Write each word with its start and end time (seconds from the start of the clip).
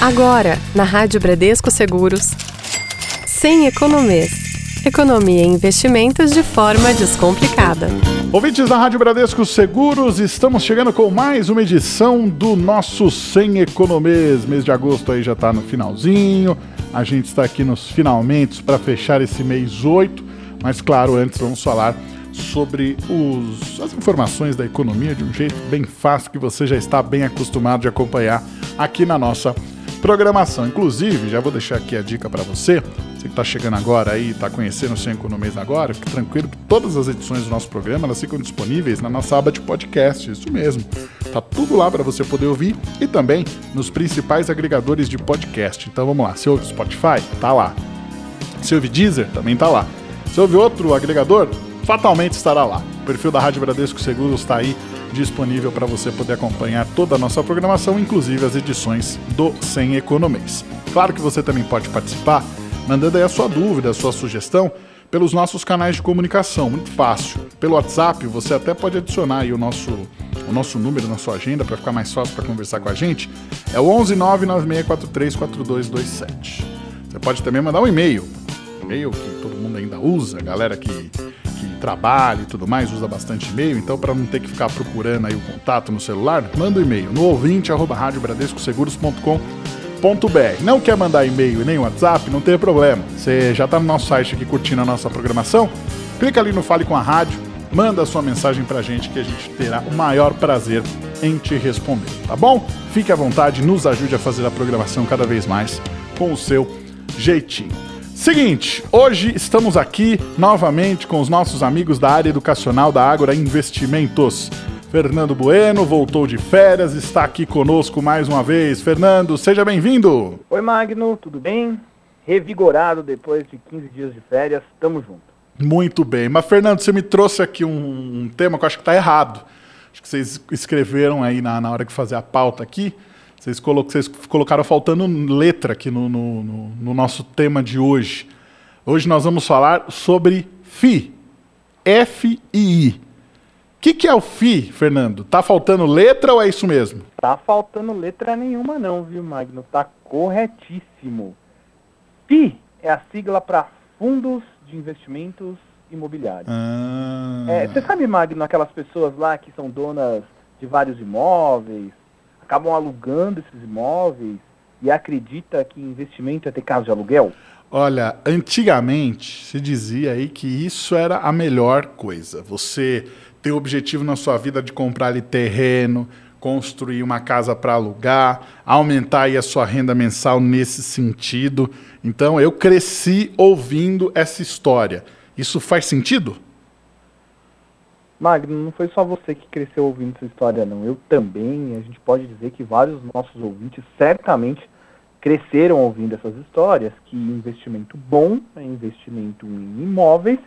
Agora, 0.00 0.56
na 0.76 0.84
Rádio 0.84 1.18
Bradesco 1.18 1.72
Seguros, 1.72 2.30
sem 3.26 3.66
economês. 3.66 4.30
Economia 4.86 5.42
e 5.42 5.48
investimentos 5.48 6.30
de 6.30 6.44
forma 6.44 6.94
descomplicada. 6.94 7.88
Ouvintes 8.32 8.68
da 8.68 8.78
Rádio 8.78 9.00
Bradesco 9.00 9.44
Seguros, 9.44 10.20
estamos 10.20 10.62
chegando 10.62 10.92
com 10.92 11.10
mais 11.10 11.48
uma 11.48 11.62
edição 11.62 12.28
do 12.28 12.54
nosso 12.54 13.10
Sem 13.10 13.58
Economês. 13.58 14.46
Mês 14.46 14.64
de 14.64 14.70
agosto 14.70 15.10
aí 15.10 15.20
já 15.20 15.32
está 15.32 15.52
no 15.52 15.62
finalzinho. 15.62 16.56
A 16.94 17.02
gente 17.02 17.24
está 17.24 17.42
aqui 17.42 17.64
nos 17.64 17.90
finalmente 17.90 18.62
para 18.62 18.78
fechar 18.78 19.20
esse 19.20 19.42
mês 19.42 19.84
8. 19.84 20.24
Mas 20.62 20.80
claro, 20.80 21.16
antes 21.16 21.40
vamos 21.40 21.60
falar 21.60 21.96
sobre 22.32 22.96
os, 23.10 23.80
as 23.80 23.92
informações 23.92 24.54
da 24.54 24.64
economia 24.64 25.12
de 25.12 25.24
um 25.24 25.32
jeito 25.34 25.56
bem 25.68 25.82
fácil 25.82 26.30
que 26.30 26.38
você 26.38 26.68
já 26.68 26.76
está 26.76 27.02
bem 27.02 27.24
acostumado 27.24 27.80
de 27.80 27.88
acompanhar 27.88 28.44
aqui 28.78 29.04
na 29.04 29.18
nossa 29.18 29.56
programação. 29.98 30.66
Inclusive, 30.66 31.28
já 31.28 31.40
vou 31.40 31.52
deixar 31.52 31.76
aqui 31.76 31.96
a 31.96 32.02
dica 32.02 32.28
para 32.30 32.42
você, 32.42 32.80
você 32.80 33.22
que 33.22 33.28
está 33.28 33.42
chegando 33.42 33.74
agora 33.74 34.12
aí, 34.12 34.30
está 34.30 34.48
conhecendo 34.48 34.94
o 34.94 34.96
Sem 34.96 35.12
Economês 35.12 35.56
agora, 35.56 35.92
fique 35.92 36.10
tranquilo 36.10 36.48
que 36.48 36.56
todas 36.68 36.96
as 36.96 37.08
edições 37.08 37.42
do 37.42 37.50
nosso 37.50 37.68
programa 37.68 38.06
elas 38.06 38.20
ficam 38.20 38.38
disponíveis 38.38 39.00
na 39.00 39.10
nossa 39.10 39.36
aba 39.36 39.50
de 39.50 39.60
podcast, 39.60 40.30
isso 40.30 40.50
mesmo. 40.52 40.84
Tá 41.32 41.40
tudo 41.40 41.76
lá 41.76 41.90
para 41.90 42.02
você 42.02 42.24
poder 42.24 42.46
ouvir 42.46 42.76
e 43.00 43.06
também 43.06 43.44
nos 43.74 43.90
principais 43.90 44.48
agregadores 44.48 45.08
de 45.08 45.18
podcast. 45.18 45.88
Então 45.88 46.06
vamos 46.06 46.24
lá, 46.24 46.36
se 46.36 46.48
ouve 46.48 46.66
Spotify, 46.66 47.20
tá 47.40 47.52
lá. 47.52 47.74
Se 48.62 48.74
ouve 48.74 48.88
Deezer, 48.88 49.28
também 49.30 49.56
tá 49.56 49.68
lá. 49.68 49.86
Se 50.32 50.40
ouve 50.40 50.56
outro 50.56 50.94
agregador, 50.94 51.48
fatalmente 51.84 52.32
estará 52.32 52.64
lá. 52.64 52.82
O 53.02 53.06
perfil 53.06 53.30
da 53.30 53.40
Rádio 53.40 53.60
Bradesco 53.60 54.00
Seguros 54.00 54.40
está 54.40 54.56
aí 54.56 54.76
disponível 55.12 55.72
para 55.72 55.86
você 55.86 56.10
poder 56.10 56.34
acompanhar 56.34 56.86
toda 56.94 57.14
a 57.14 57.18
nossa 57.18 57.42
programação, 57.42 57.98
inclusive 57.98 58.44
as 58.44 58.54
edições 58.54 59.18
do 59.36 59.54
Sem 59.60 59.96
Economês. 59.96 60.64
Claro 60.92 61.12
que 61.12 61.20
você 61.20 61.42
também 61.42 61.64
pode 61.64 61.88
participar, 61.88 62.44
mandando 62.86 63.16
aí 63.16 63.22
a 63.22 63.28
sua 63.28 63.48
dúvida, 63.48 63.90
a 63.90 63.94
sua 63.94 64.12
sugestão 64.12 64.70
pelos 65.10 65.32
nossos 65.32 65.64
canais 65.64 65.96
de 65.96 66.02
comunicação, 66.02 66.70
muito 66.70 66.90
fácil. 66.90 67.40
Pelo 67.58 67.74
WhatsApp, 67.74 68.26
você 68.26 68.54
até 68.54 68.74
pode 68.74 68.98
adicionar 68.98 69.40
aí 69.40 69.52
o 69.52 69.58
nosso, 69.58 69.90
o 70.48 70.52
nosso 70.52 70.78
número 70.78 71.08
na 71.08 71.16
sua 71.16 71.34
agenda 71.34 71.64
para 71.64 71.76
ficar 71.76 71.92
mais 71.92 72.12
fácil 72.12 72.34
para 72.34 72.44
conversar 72.44 72.80
com 72.80 72.90
a 72.90 72.94
gente. 72.94 73.30
É 73.72 73.80
o 73.80 73.88
11 73.88 74.14
996434227. 74.16 76.64
Você 77.08 77.18
pode 77.18 77.42
também 77.42 77.62
mandar 77.62 77.80
um 77.80 77.86
e-mail, 77.86 78.28
e-mail 78.82 79.10
que 79.10 79.40
todo 79.40 79.56
mundo 79.56 79.78
ainda 79.78 79.98
usa, 79.98 80.38
galera 80.40 80.76
que 80.76 81.10
trabalho 81.78 82.42
e 82.42 82.46
tudo 82.46 82.66
mais, 82.66 82.92
usa 82.92 83.08
bastante 83.08 83.48
e-mail, 83.50 83.78
então 83.78 83.96
para 83.96 84.14
não 84.14 84.26
ter 84.26 84.40
que 84.40 84.48
ficar 84.48 84.68
procurando 84.70 85.26
aí 85.26 85.34
o 85.34 85.40
contato 85.40 85.90
no 85.90 86.00
celular, 86.00 86.44
manda 86.56 86.78
um 86.78 86.82
e-mail 86.82 87.10
no 87.12 87.22
ouvinte 87.22 87.72
arroba. 87.72 87.96
Não 90.60 90.80
quer 90.80 90.96
mandar 90.96 91.26
e-mail 91.26 91.62
e 91.62 91.64
nem 91.64 91.78
WhatsApp? 91.78 92.30
Não 92.30 92.40
tem 92.40 92.58
problema. 92.58 93.02
Você 93.16 93.54
já 93.54 93.64
está 93.64 93.80
no 93.80 93.86
nosso 93.86 94.06
site 94.06 94.34
aqui 94.34 94.44
curtindo 94.44 94.82
a 94.82 94.84
nossa 94.84 95.10
programação? 95.10 95.68
Clica 96.20 96.40
ali 96.40 96.52
no 96.52 96.62
Fale 96.62 96.84
com 96.84 96.96
a 96.96 97.02
Rádio, 97.02 97.38
manda 97.72 98.02
a 98.02 98.06
sua 98.06 98.22
mensagem 98.22 98.64
para 98.64 98.78
a 98.78 98.82
gente 98.82 99.08
que 99.08 99.18
a 99.18 99.22
gente 99.22 99.50
terá 99.50 99.80
o 99.80 99.94
maior 99.94 100.34
prazer 100.34 100.82
em 101.22 101.36
te 101.36 101.56
responder, 101.56 102.10
tá 102.26 102.36
bom? 102.36 102.64
Fique 102.92 103.10
à 103.10 103.16
vontade, 103.16 103.62
nos 103.62 103.86
ajude 103.86 104.14
a 104.14 104.18
fazer 104.18 104.46
a 104.46 104.50
programação 104.50 105.04
cada 105.04 105.26
vez 105.26 105.46
mais 105.46 105.80
com 106.16 106.32
o 106.32 106.36
seu 106.36 106.68
jeitinho. 107.16 107.87
Seguinte, 108.18 108.82
hoje 108.90 109.32
estamos 109.36 109.76
aqui 109.76 110.18
novamente 110.36 111.06
com 111.06 111.20
os 111.20 111.28
nossos 111.28 111.62
amigos 111.62 112.00
da 112.00 112.10
área 112.10 112.28
educacional 112.28 112.90
da 112.90 113.08
Ágora 113.08 113.32
Investimentos. 113.32 114.50
Fernando 114.90 115.36
Bueno 115.36 115.84
voltou 115.84 116.26
de 116.26 116.36
férias, 116.36 116.94
está 116.94 117.22
aqui 117.22 117.46
conosco 117.46 118.02
mais 118.02 118.28
uma 118.28 118.42
vez. 118.42 118.82
Fernando, 118.82 119.38
seja 119.38 119.64
bem-vindo. 119.64 120.40
Oi, 120.50 120.60
Magno, 120.60 121.16
tudo 121.16 121.38
bem? 121.38 121.80
Revigorado 122.26 123.04
depois 123.04 123.46
de 123.48 123.56
15 123.56 123.88
dias 123.88 124.12
de 124.12 124.20
férias, 124.28 124.64
tamo 124.80 125.00
junto. 125.00 125.22
Muito 125.56 126.04
bem. 126.04 126.28
Mas, 126.28 126.44
Fernando, 126.44 126.80
você 126.80 126.90
me 126.90 127.02
trouxe 127.02 127.40
aqui 127.40 127.64
um, 127.64 128.24
um 128.24 128.28
tema 128.28 128.58
que 128.58 128.64
eu 128.64 128.66
acho 128.66 128.78
que 128.78 128.82
está 128.82 128.96
errado. 128.96 129.44
Acho 129.92 130.02
que 130.02 130.08
vocês 130.08 130.40
escreveram 130.50 131.22
aí 131.22 131.40
na, 131.40 131.60
na 131.60 131.70
hora 131.70 131.84
que 131.84 131.92
fazer 131.92 132.16
a 132.16 132.22
pauta 132.22 132.64
aqui. 132.64 132.92
Vocês, 133.38 133.60
colo 133.60 133.84
vocês 133.84 134.08
colocaram 134.08 134.64
faltando 134.64 135.06
letra 135.32 135.72
aqui 135.72 135.92
no, 135.92 136.08
no, 136.08 136.42
no, 136.42 136.68
no, 136.70 136.94
nosso 136.94 137.22
tema 137.22 137.62
de 137.62 137.78
hoje. 137.78 138.28
Hoje 138.84 139.08
nós 139.08 139.22
vamos 139.22 139.46
falar 139.46 139.90
sobre 139.90 140.48
FI. 140.64 141.14
F-I-I. 141.84 142.88
O 142.90 143.80
que, 143.80 143.94
que 143.94 144.08
é 144.08 144.14
o 144.14 144.20
FI, 144.20 144.72
Fernando? 144.72 145.22
Tá 145.22 145.40
faltando 145.40 145.86
letra 145.86 146.34
ou 146.34 146.42
é 146.42 146.48
isso 146.48 146.66
mesmo? 146.66 147.04
Tá 147.16 147.36
faltando 147.36 147.92
letra 147.92 148.34
nenhuma 148.34 148.76
não, 148.76 149.04
viu, 149.04 149.22
Magno? 149.22 149.64
Tá 149.70 149.86
corretíssimo. 150.02 151.36
FI 152.26 152.58
é 152.82 152.90
a 152.90 153.00
sigla 153.12 153.40
para 153.40 153.68
Fundos 154.00 154.42
de 154.66 154.76
Investimentos 154.76 155.56
Imobiliários. 155.92 156.48
Ah. 156.48 157.46
É, 157.48 157.68
você 157.68 157.80
sabe, 157.82 158.04
Magno, 158.04 158.42
aquelas 158.42 158.70
pessoas 158.72 159.16
lá 159.16 159.38
que 159.38 159.52
são 159.52 159.70
donas 159.70 160.24
de 160.60 160.66
vários 160.66 160.98
imóveis, 160.98 161.92
acabam 162.48 162.72
alugando 162.72 163.40
esses 163.40 163.62
imóveis 163.62 164.38
e 164.80 164.90
acredita 164.90 165.62
que 165.62 165.78
investimento 165.78 166.48
é 166.48 166.52
ter 166.52 166.62
casa 166.62 166.86
de 166.86 166.90
aluguel? 166.90 167.30
Olha, 167.70 168.16
antigamente 168.24 169.44
se 169.44 169.60
dizia 169.60 170.12
aí 170.12 170.30
que 170.30 170.46
isso 170.46 170.94
era 170.94 171.18
a 171.18 171.30
melhor 171.30 171.84
coisa. 171.88 172.40
Você 172.42 173.06
ter 173.42 173.52
o 173.52 173.56
objetivo 173.56 174.02
na 174.02 174.16
sua 174.16 174.38
vida 174.38 174.62
de 174.62 174.72
comprar 174.72 175.08
ali 175.08 175.20
terreno, 175.20 176.08
construir 176.40 177.02
uma 177.02 177.20
casa 177.20 177.54
para 177.54 177.74
alugar, 177.74 178.40
aumentar 178.64 179.22
aí 179.22 179.36
a 179.36 179.42
sua 179.42 179.66
renda 179.66 179.94
mensal 179.94 180.40
nesse 180.40 180.82
sentido. 180.82 181.70
Então 182.02 182.40
eu 182.40 182.50
cresci 182.50 183.30
ouvindo 183.36 184.10
essa 184.14 184.40
história. 184.40 185.04
Isso 185.36 185.60
faz 185.60 185.84
sentido? 185.84 186.36
Magno, 188.20 188.64
não 188.64 188.72
foi 188.72 188.88
só 188.88 189.04
você 189.04 189.34
que 189.34 189.46
cresceu 189.46 189.84
ouvindo 189.84 190.16
essa 190.16 190.26
história, 190.26 190.66
não. 190.66 190.84
Eu 190.84 190.96
também. 191.08 191.76
A 191.76 191.80
gente 191.80 192.00
pode 192.00 192.26
dizer 192.26 192.50
que 192.50 192.64
vários 192.64 193.00
nossos 193.14 193.40
ouvintes 193.40 193.84
certamente 193.96 194.68
cresceram 195.20 195.78
ouvindo 195.80 196.14
essas 196.14 196.36
histórias, 196.36 196.92
que 197.06 197.16
investimento 197.16 197.96
bom 197.96 198.40
é 198.56 198.62
investimento 198.62 199.46
em 199.46 199.82
imóveis 199.82 200.38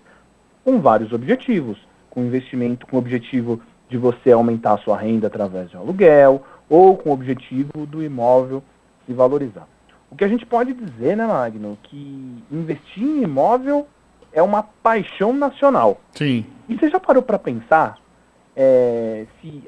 com 0.64 0.80
vários 0.80 1.14
objetivos. 1.14 1.78
Com 2.10 2.26
investimento 2.26 2.86
com 2.88 2.98
o 2.98 3.00
objetivo 3.00 3.62
de 3.90 3.98
você 3.98 4.32
aumentar 4.32 4.74
a 4.74 4.78
sua 4.78 4.98
renda 4.98 5.28
através 5.28 5.70
de 5.70 5.78
aluguel, 5.78 6.44
ou 6.70 6.98
com 6.98 7.10
o 7.10 7.14
objetivo 7.14 7.86
do 7.86 8.04
imóvel 8.04 8.64
se 9.06 9.14
valorizar. 9.14 9.68
O 10.10 10.16
que 10.16 10.26
a 10.26 10.28
gente 10.28 10.46
pode 10.46 10.74
dizer, 10.74 11.16
né, 11.16 11.26
Magno, 11.26 11.78
que 11.84 12.44
investir 12.52 13.04
em 13.04 13.24
imóvel 13.24 13.88
é 14.34 14.42
uma 14.42 14.64
paixão 14.64 15.34
nacional. 15.34 16.00
Sim. 16.14 16.46
E 16.70 16.78
você 16.78 16.90
já 16.90 17.00
parou 17.00 17.22
para 17.22 17.38
pensar 17.38 17.98
é, 18.56 19.26
se 19.42 19.64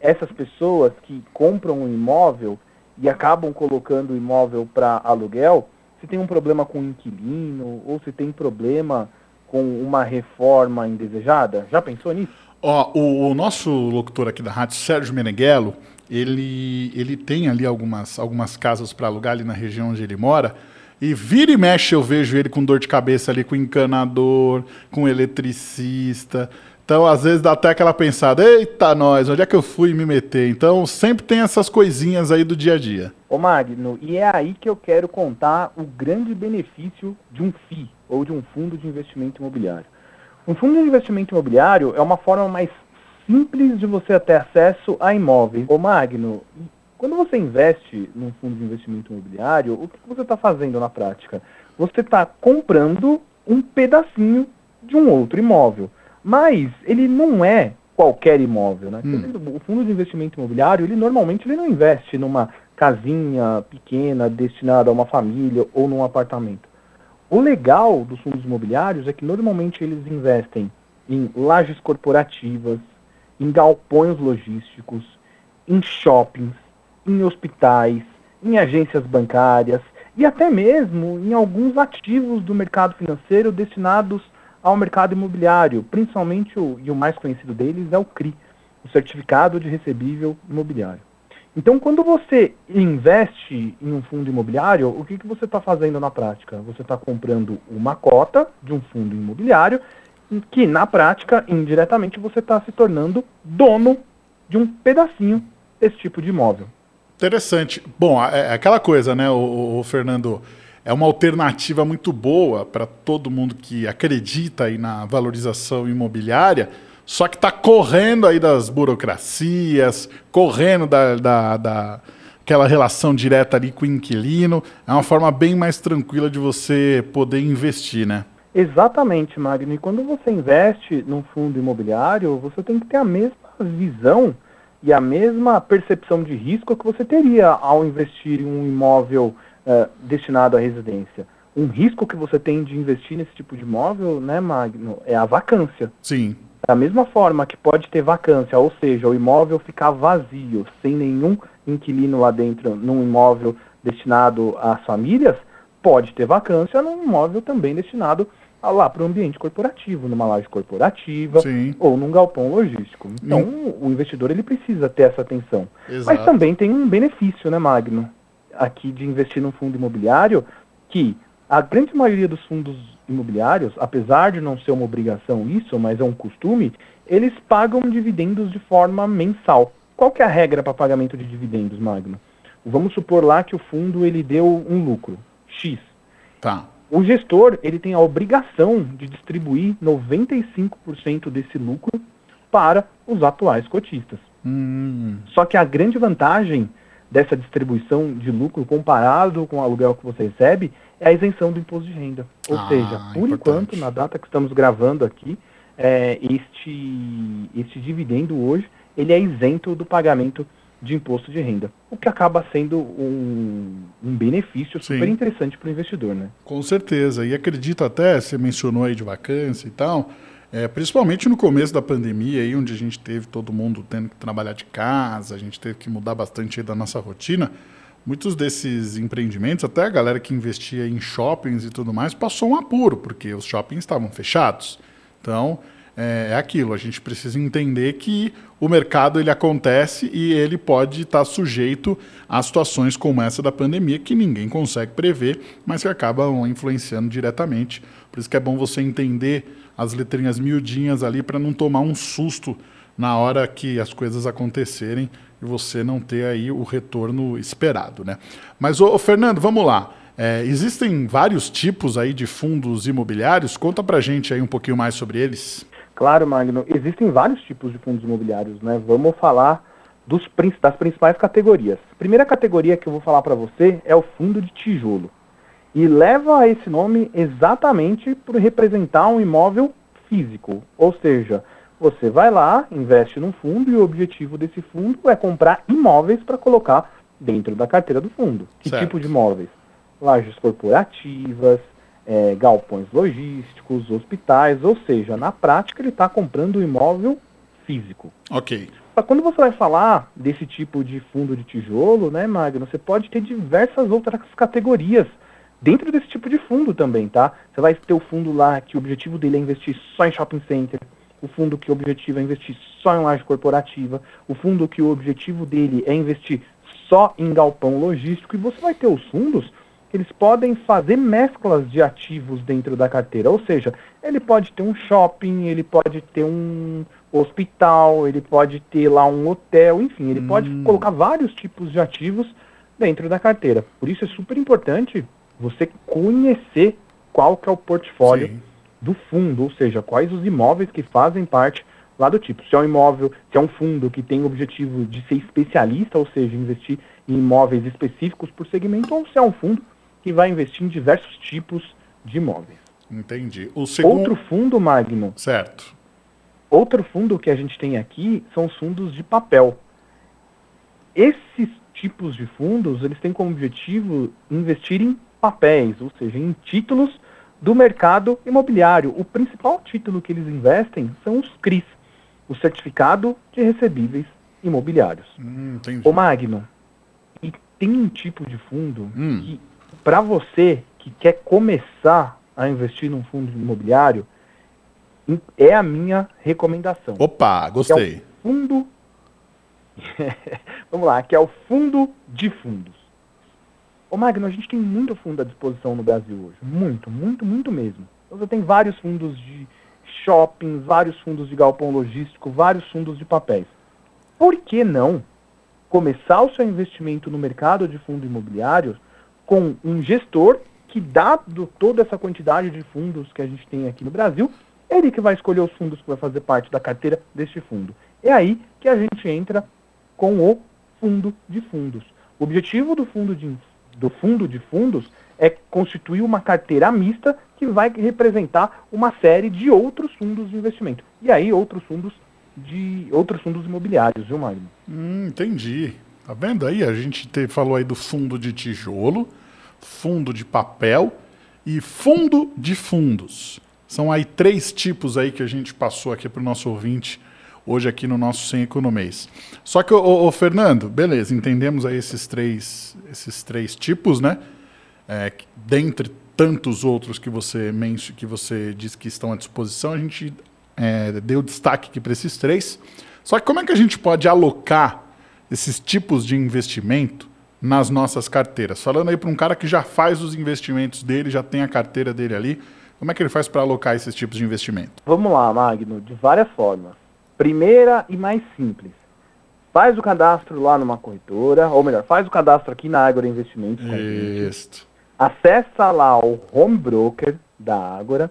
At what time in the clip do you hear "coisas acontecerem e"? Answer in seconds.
253.92-255.44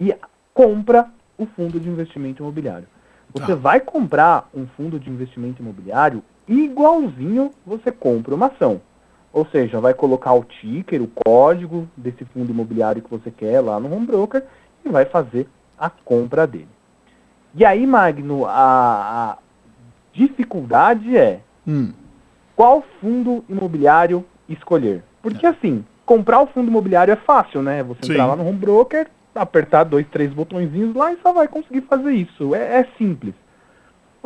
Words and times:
e 0.00 0.14
compra 0.52 1.06
o 1.38 1.46
fundo 1.46 1.78
de 1.78 1.88
investimento 1.88 2.42
imobiliário. 2.42 2.86
Você 3.32 3.46
tá. 3.46 3.54
vai 3.54 3.80
comprar 3.80 4.48
um 4.54 4.66
fundo 4.66 4.98
de 4.98 5.08
investimento 5.08 5.62
imobiliário 5.62 6.22
igualzinho 6.48 7.50
você 7.66 7.90
compra 7.90 8.34
uma 8.34 8.46
ação. 8.46 8.80
Ou 9.32 9.46
seja, 9.46 9.80
vai 9.80 9.94
colocar 9.94 10.34
o 10.34 10.44
ticker, 10.44 11.02
o 11.02 11.08
código 11.08 11.88
desse 11.96 12.24
fundo 12.26 12.50
imobiliário 12.50 13.02
que 13.02 13.10
você 13.10 13.30
quer 13.30 13.60
lá 13.60 13.80
no 13.80 13.92
home 13.92 14.06
broker 14.06 14.44
e 14.84 14.88
vai 14.88 15.06
fazer 15.06 15.48
a 15.78 15.88
compra 15.88 16.46
dele. 16.46 16.68
E 17.54 17.64
aí, 17.64 17.86
Magno, 17.86 18.46
a, 18.46 18.52
a 18.52 19.38
dificuldade 20.12 21.16
é 21.16 21.40
hum. 21.66 21.92
qual 22.54 22.82
fundo 23.00 23.44
imobiliário 23.48 24.24
escolher. 24.48 25.02
Porque 25.22 25.46
é. 25.46 25.50
assim, 25.50 25.84
comprar 26.04 26.40
o 26.42 26.46
fundo 26.46 26.68
imobiliário 26.68 27.12
é 27.12 27.16
fácil, 27.16 27.62
né? 27.62 27.82
Você 27.82 28.00
Sim. 28.04 28.12
entrar 28.12 28.26
lá 28.26 28.36
no 28.36 28.46
home 28.46 28.58
broker, 28.58 29.06
apertar 29.34 29.84
dois, 29.84 30.06
três 30.08 30.32
botõezinhos 30.32 30.94
lá 30.94 31.12
e 31.12 31.18
só 31.22 31.32
vai 31.32 31.48
conseguir 31.48 31.82
fazer 31.82 32.12
isso. 32.12 32.54
É, 32.54 32.80
é 32.80 32.88
simples. 32.98 33.34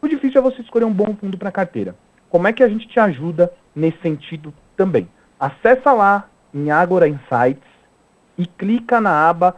O 0.00 0.08
difícil 0.08 0.40
é 0.40 0.42
você 0.42 0.60
escolher 0.62 0.84
um 0.84 0.92
bom 0.92 1.14
fundo 1.20 1.38
para 1.38 1.50
carteira. 1.52 1.94
Como 2.36 2.48
é 2.48 2.52
que 2.52 2.62
a 2.62 2.68
gente 2.68 2.86
te 2.86 3.00
ajuda 3.00 3.50
nesse 3.74 3.96
sentido 4.02 4.52
também. 4.76 5.08
Acessa 5.40 5.90
lá 5.94 6.28
em 6.52 6.70
Agora 6.70 7.08
Insights 7.08 7.64
e 8.36 8.44
clica 8.44 9.00
na 9.00 9.26
aba 9.26 9.56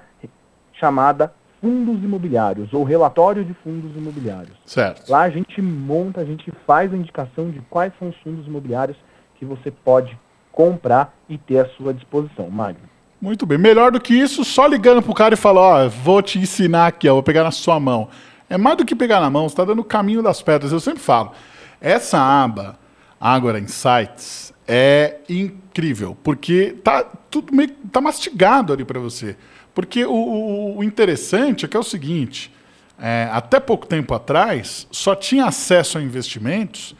chamada 0.74 1.34
Fundos 1.60 2.04
Imobiliários 2.04 2.72
ou 2.72 2.84
Relatório 2.84 3.44
de 3.44 3.52
Fundos 3.52 3.96
Imobiliários. 3.96 4.56
Certo. 4.64 5.10
Lá 5.10 5.22
a 5.22 5.28
gente 5.28 5.60
monta, 5.60 6.20
a 6.20 6.24
gente 6.24 6.52
faz 6.64 6.94
a 6.94 6.96
indicação 6.96 7.50
de 7.50 7.60
quais 7.68 7.92
são 7.98 8.10
os 8.10 8.16
fundos 8.18 8.46
imobiliários 8.46 8.96
que 9.34 9.44
você 9.44 9.72
pode 9.72 10.16
comprar 10.52 11.12
e 11.28 11.36
ter 11.36 11.58
à 11.58 11.68
sua 11.70 11.92
disposição. 11.92 12.48
Magno. 12.48 12.88
Muito 13.20 13.44
bem. 13.44 13.58
Melhor 13.58 13.90
do 13.90 14.00
que 14.00 14.14
isso, 14.14 14.44
só 14.44 14.68
ligando 14.68 15.02
pro 15.02 15.14
cara 15.14 15.34
e 15.34 15.36
falar, 15.36 15.60
ó, 15.60 15.88
vou 15.88 16.22
te 16.22 16.38
ensinar 16.38 16.86
aqui, 16.86 17.08
ó, 17.08 17.14
vou 17.14 17.24
pegar 17.24 17.42
na 17.42 17.50
sua 17.50 17.80
mão. 17.80 18.08
É 18.48 18.56
mais 18.56 18.76
do 18.76 18.84
que 18.84 18.94
pegar 18.94 19.18
na 19.18 19.28
mão, 19.28 19.48
você 19.48 19.54
está 19.54 19.64
dando 19.64 19.80
o 19.80 19.84
caminho 19.84 20.22
das 20.22 20.40
pedras. 20.40 20.70
Eu 20.70 20.78
sempre 20.78 21.00
falo, 21.00 21.32
essa 21.80 22.18
aba, 22.18 22.78
Agora 23.20 23.58
Insights, 23.58 24.52
é 24.66 25.16
incrível, 25.28 26.16
porque 26.22 26.76
tá 26.84 27.02
tudo 27.02 27.54
meio 27.54 27.70
tá 27.90 28.00
mastigado 28.00 28.72
ali 28.72 28.84
para 28.84 29.00
você. 29.00 29.36
Porque 29.74 30.04
o, 30.04 30.76
o, 30.76 30.84
interessante 30.84 31.64
é 31.64 31.68
que 31.68 31.76
é 31.76 31.80
o 31.80 31.84
seguinte, 31.84 32.52
é, 33.00 33.28
até 33.32 33.58
pouco 33.58 33.86
tempo 33.86 34.14
atrás 34.14 34.86
só 34.90 35.14
tinha 35.14 35.46
acesso 35.46 35.98
a 35.98 36.02
investimentos 36.02 36.94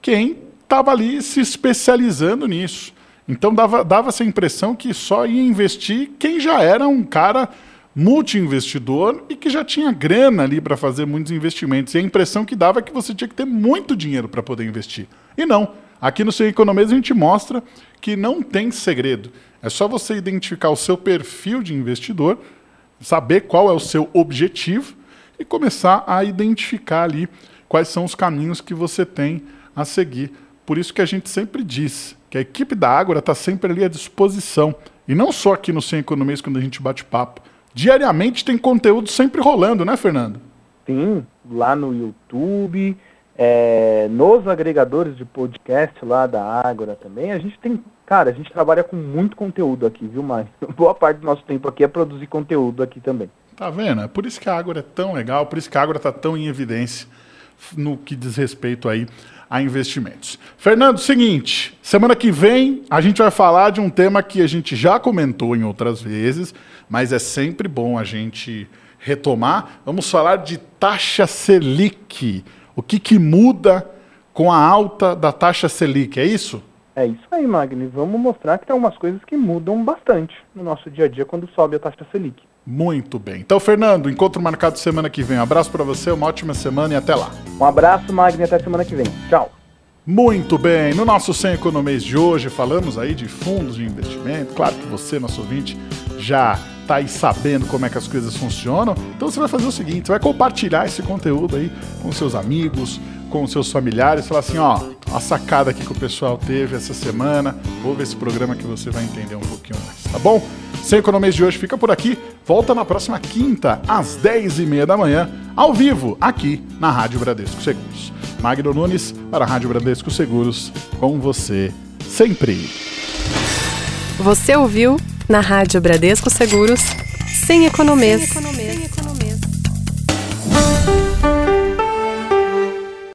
quem 0.00 0.38
estava 0.62 0.90
ali 0.90 1.22
se 1.22 1.40
especializando 1.40 2.46
nisso. 2.46 2.92
Então 3.26 3.54
dava, 3.54 3.84
dava 3.84 4.08
essa 4.08 4.24
impressão 4.24 4.74
que 4.74 4.92
só 4.92 5.24
ia 5.24 5.42
investir 5.42 6.10
quem 6.18 6.40
já 6.40 6.62
era 6.62 6.88
um 6.88 7.02
cara 7.02 7.48
multi-investidor 7.94 9.24
e 9.28 9.36
que 9.36 9.50
já 9.50 9.64
tinha 9.64 9.92
grana 9.92 10.42
ali 10.42 10.60
para 10.60 10.76
fazer 10.76 11.04
muitos 11.04 11.30
investimentos. 11.32 11.94
E 11.94 11.98
a 11.98 12.00
impressão 12.00 12.44
que 12.44 12.56
dava 12.56 12.78
é 12.78 12.82
que 12.82 12.92
você 12.92 13.14
tinha 13.14 13.28
que 13.28 13.34
ter 13.34 13.44
muito 13.44 13.94
dinheiro 13.94 14.28
para 14.28 14.42
poder 14.42 14.64
investir. 14.64 15.06
E 15.36 15.44
não. 15.44 15.74
Aqui 16.00 16.24
no 16.24 16.32
Seu 16.32 16.48
Economês 16.48 16.90
a 16.90 16.94
gente 16.94 17.14
mostra 17.14 17.62
que 18.00 18.16
não 18.16 18.42
tem 18.42 18.70
segredo. 18.70 19.30
É 19.62 19.68
só 19.70 19.86
você 19.86 20.14
identificar 20.14 20.70
o 20.70 20.76
seu 20.76 20.96
perfil 20.96 21.62
de 21.62 21.72
investidor, 21.72 22.38
saber 23.00 23.42
qual 23.42 23.68
é 23.68 23.72
o 23.72 23.78
seu 23.78 24.10
objetivo 24.12 24.94
e 25.38 25.44
começar 25.44 26.02
a 26.06 26.24
identificar 26.24 27.04
ali 27.04 27.28
quais 27.68 27.86
são 27.86 28.04
os 28.04 28.16
caminhos 28.16 28.60
que 28.60 28.74
você 28.74 29.06
tem 29.06 29.42
a 29.76 29.84
seguir. 29.84 30.32
Por 30.66 30.76
isso 30.76 30.92
que 30.92 31.00
a 31.00 31.06
gente 31.06 31.28
sempre 31.28 31.62
diz 31.62 32.16
que 32.28 32.38
a 32.38 32.40
equipe 32.40 32.74
da 32.74 32.88
Ágora 32.88 33.20
está 33.20 33.34
sempre 33.34 33.70
ali 33.70 33.84
à 33.84 33.88
disposição. 33.88 34.74
E 35.06 35.14
não 35.14 35.30
só 35.30 35.52
aqui 35.52 35.72
no 35.72 35.82
Sem 35.82 36.00
Economês 36.00 36.40
quando 36.40 36.58
a 36.58 36.60
gente 36.60 36.82
bate 36.82 37.04
papo. 37.04 37.40
Diariamente 37.74 38.44
tem 38.44 38.58
conteúdo 38.58 39.08
sempre 39.08 39.40
rolando, 39.40 39.84
né, 39.84 39.96
Fernando? 39.96 40.40
Sim, 40.86 41.24
lá 41.50 41.74
no 41.74 41.94
YouTube, 41.94 42.96
é, 43.36 44.08
nos 44.10 44.46
agregadores 44.46 45.16
de 45.16 45.24
podcast 45.24 46.04
lá 46.04 46.26
da 46.26 46.42
Ágora 46.42 46.94
também, 46.94 47.32
a 47.32 47.38
gente 47.38 47.58
tem, 47.58 47.82
cara, 48.04 48.30
a 48.30 48.32
gente 48.32 48.52
trabalha 48.52 48.84
com 48.84 48.96
muito 48.96 49.36
conteúdo 49.36 49.86
aqui, 49.86 50.06
viu, 50.06 50.22
Mário? 50.22 50.48
Boa 50.76 50.94
parte 50.94 51.18
do 51.18 51.26
nosso 51.26 51.42
tempo 51.44 51.68
aqui 51.68 51.84
é 51.84 51.88
produzir 51.88 52.26
conteúdo 52.26 52.82
aqui 52.82 53.00
também. 53.00 53.30
Tá 53.56 53.70
vendo? 53.70 54.02
É 54.02 54.08
por 54.08 54.26
isso 54.26 54.40
que 54.40 54.48
a 54.48 54.56
Ágora 54.56 54.80
é 54.80 54.82
tão 54.82 55.12
legal, 55.12 55.46
por 55.46 55.58
isso 55.58 55.70
que 55.70 55.78
a 55.78 55.82
Ágora 55.82 55.98
está 55.98 56.12
tão 56.12 56.36
em 56.36 56.46
evidência 56.46 57.08
no 57.76 57.96
que 57.96 58.16
diz 58.16 58.36
respeito 58.36 58.88
aí 58.88 59.06
a 59.48 59.60
investimentos. 59.60 60.38
Fernando, 60.56 60.98
seguinte, 60.98 61.78
semana 61.82 62.16
que 62.16 62.30
vem 62.30 62.84
a 62.88 63.02
gente 63.02 63.20
vai 63.20 63.30
falar 63.30 63.70
de 63.70 63.80
um 63.80 63.90
tema 63.90 64.22
que 64.22 64.40
a 64.40 64.46
gente 64.46 64.74
já 64.74 64.98
comentou 64.98 65.54
em 65.54 65.62
outras 65.62 66.00
vezes, 66.00 66.54
mas 66.88 67.12
é 67.12 67.18
sempre 67.18 67.68
bom 67.68 67.98
a 67.98 68.04
gente 68.04 68.66
retomar. 68.98 69.80
Vamos 69.84 70.10
falar 70.10 70.36
de 70.36 70.56
taxa 70.56 71.26
Selic. 71.26 72.42
O 72.74 72.82
que, 72.82 72.98
que 72.98 73.18
muda 73.18 73.86
com 74.32 74.50
a 74.50 74.56
alta 74.56 75.14
da 75.14 75.32
taxa 75.32 75.68
Selic, 75.68 76.18
é 76.18 76.24
isso? 76.24 76.62
É 76.96 77.06
isso 77.06 77.26
aí, 77.30 77.46
Magni. 77.46 77.86
Vamos 77.86 78.20
mostrar 78.20 78.58
que 78.58 78.66
tem 78.66 78.72
algumas 78.72 78.96
coisas 78.96 79.22
que 79.24 79.36
mudam 79.36 79.84
bastante 79.84 80.34
no 80.54 80.62
nosso 80.62 80.90
dia 80.90 81.06
a 81.06 81.08
dia 81.08 81.24
quando 81.24 81.48
sobe 81.54 81.76
a 81.76 81.78
taxa 81.78 82.06
Selic. 82.10 82.42
Muito 82.66 83.18
bem. 83.18 83.40
Então, 83.40 83.58
Fernando, 83.58 84.08
encontro 84.08 84.40
marcado 84.40 84.78
semana 84.78 85.10
que 85.10 85.22
vem. 85.22 85.38
Um 85.38 85.42
abraço 85.42 85.70
para 85.70 85.82
você, 85.82 86.10
uma 86.10 86.26
ótima 86.26 86.54
semana 86.54 86.94
e 86.94 86.96
até 86.96 87.14
lá. 87.14 87.30
Um 87.60 87.64
abraço, 87.64 88.12
Magni, 88.12 88.44
até 88.44 88.58
semana 88.58 88.84
que 88.84 88.94
vem. 88.94 89.06
Tchau. 89.28 89.50
Muito 90.04 90.58
bem, 90.58 90.94
no 90.94 91.04
nosso 91.04 91.32
Sem 91.32 91.54
Economês 91.54 92.02
de 92.02 92.16
hoje 92.16 92.50
falamos 92.50 92.98
aí 92.98 93.14
de 93.14 93.28
fundos 93.28 93.76
de 93.76 93.84
investimento. 93.84 94.52
Claro 94.52 94.74
que 94.74 94.86
você, 94.86 95.20
nosso 95.20 95.40
ouvinte, 95.40 95.78
já 96.18 96.58
está 96.80 96.96
aí 96.96 97.06
sabendo 97.08 97.66
como 97.66 97.86
é 97.86 97.88
que 97.88 97.96
as 97.98 98.08
coisas 98.08 98.36
funcionam. 98.36 98.96
Então 99.14 99.30
você 99.30 99.38
vai 99.38 99.48
fazer 99.48 99.66
o 99.66 99.70
seguinte, 99.70 100.06
você 100.06 100.12
vai 100.12 100.20
compartilhar 100.20 100.86
esse 100.86 101.02
conteúdo 101.02 101.54
aí 101.54 101.70
com 102.02 102.10
seus 102.10 102.34
amigos, 102.34 103.00
com 103.30 103.46
seus 103.46 103.70
familiares, 103.70 104.26
falar 104.26 104.40
assim, 104.40 104.58
ó, 104.58 104.80
a 105.14 105.20
sacada 105.20 105.70
aqui 105.70 105.86
que 105.86 105.92
o 105.92 105.98
pessoal 105.98 106.36
teve 106.36 106.74
essa 106.74 106.92
semana, 106.92 107.56
ouve 107.84 108.02
esse 108.02 108.16
programa 108.16 108.56
que 108.56 108.66
você 108.66 108.90
vai 108.90 109.04
entender 109.04 109.36
um 109.36 109.40
pouquinho 109.40 109.78
mais, 109.86 110.02
tá 110.02 110.18
bom? 110.18 110.42
Sem 110.82 110.98
Economias 110.98 111.34
de 111.34 111.44
hoje 111.44 111.58
fica 111.58 111.78
por 111.78 111.90
aqui, 111.90 112.18
volta 112.44 112.74
na 112.74 112.84
próxima 112.84 113.18
quinta, 113.18 113.80
às 113.86 114.18
10h30 114.18 114.84
da 114.84 114.96
manhã, 114.96 115.30
ao 115.54 115.72
vivo, 115.72 116.18
aqui 116.20 116.62
na 116.80 116.90
Rádio 116.90 117.20
Bradesco 117.20 117.62
Seguros. 117.62 118.12
Magno 118.40 118.74
Nunes, 118.74 119.14
para 119.30 119.44
a 119.44 119.48
Rádio 119.48 119.68
Bradesco 119.68 120.10
Seguros, 120.10 120.72
com 120.98 121.20
você 121.20 121.72
sempre. 122.08 122.68
Você 124.18 124.56
ouviu, 124.56 125.00
na 125.28 125.40
Rádio 125.40 125.80
Bradesco 125.80 126.28
Seguros, 126.28 126.80
Sem 127.32 127.64
Economias. 127.64 128.22
Sem 128.22 128.30
economias. 128.30 128.71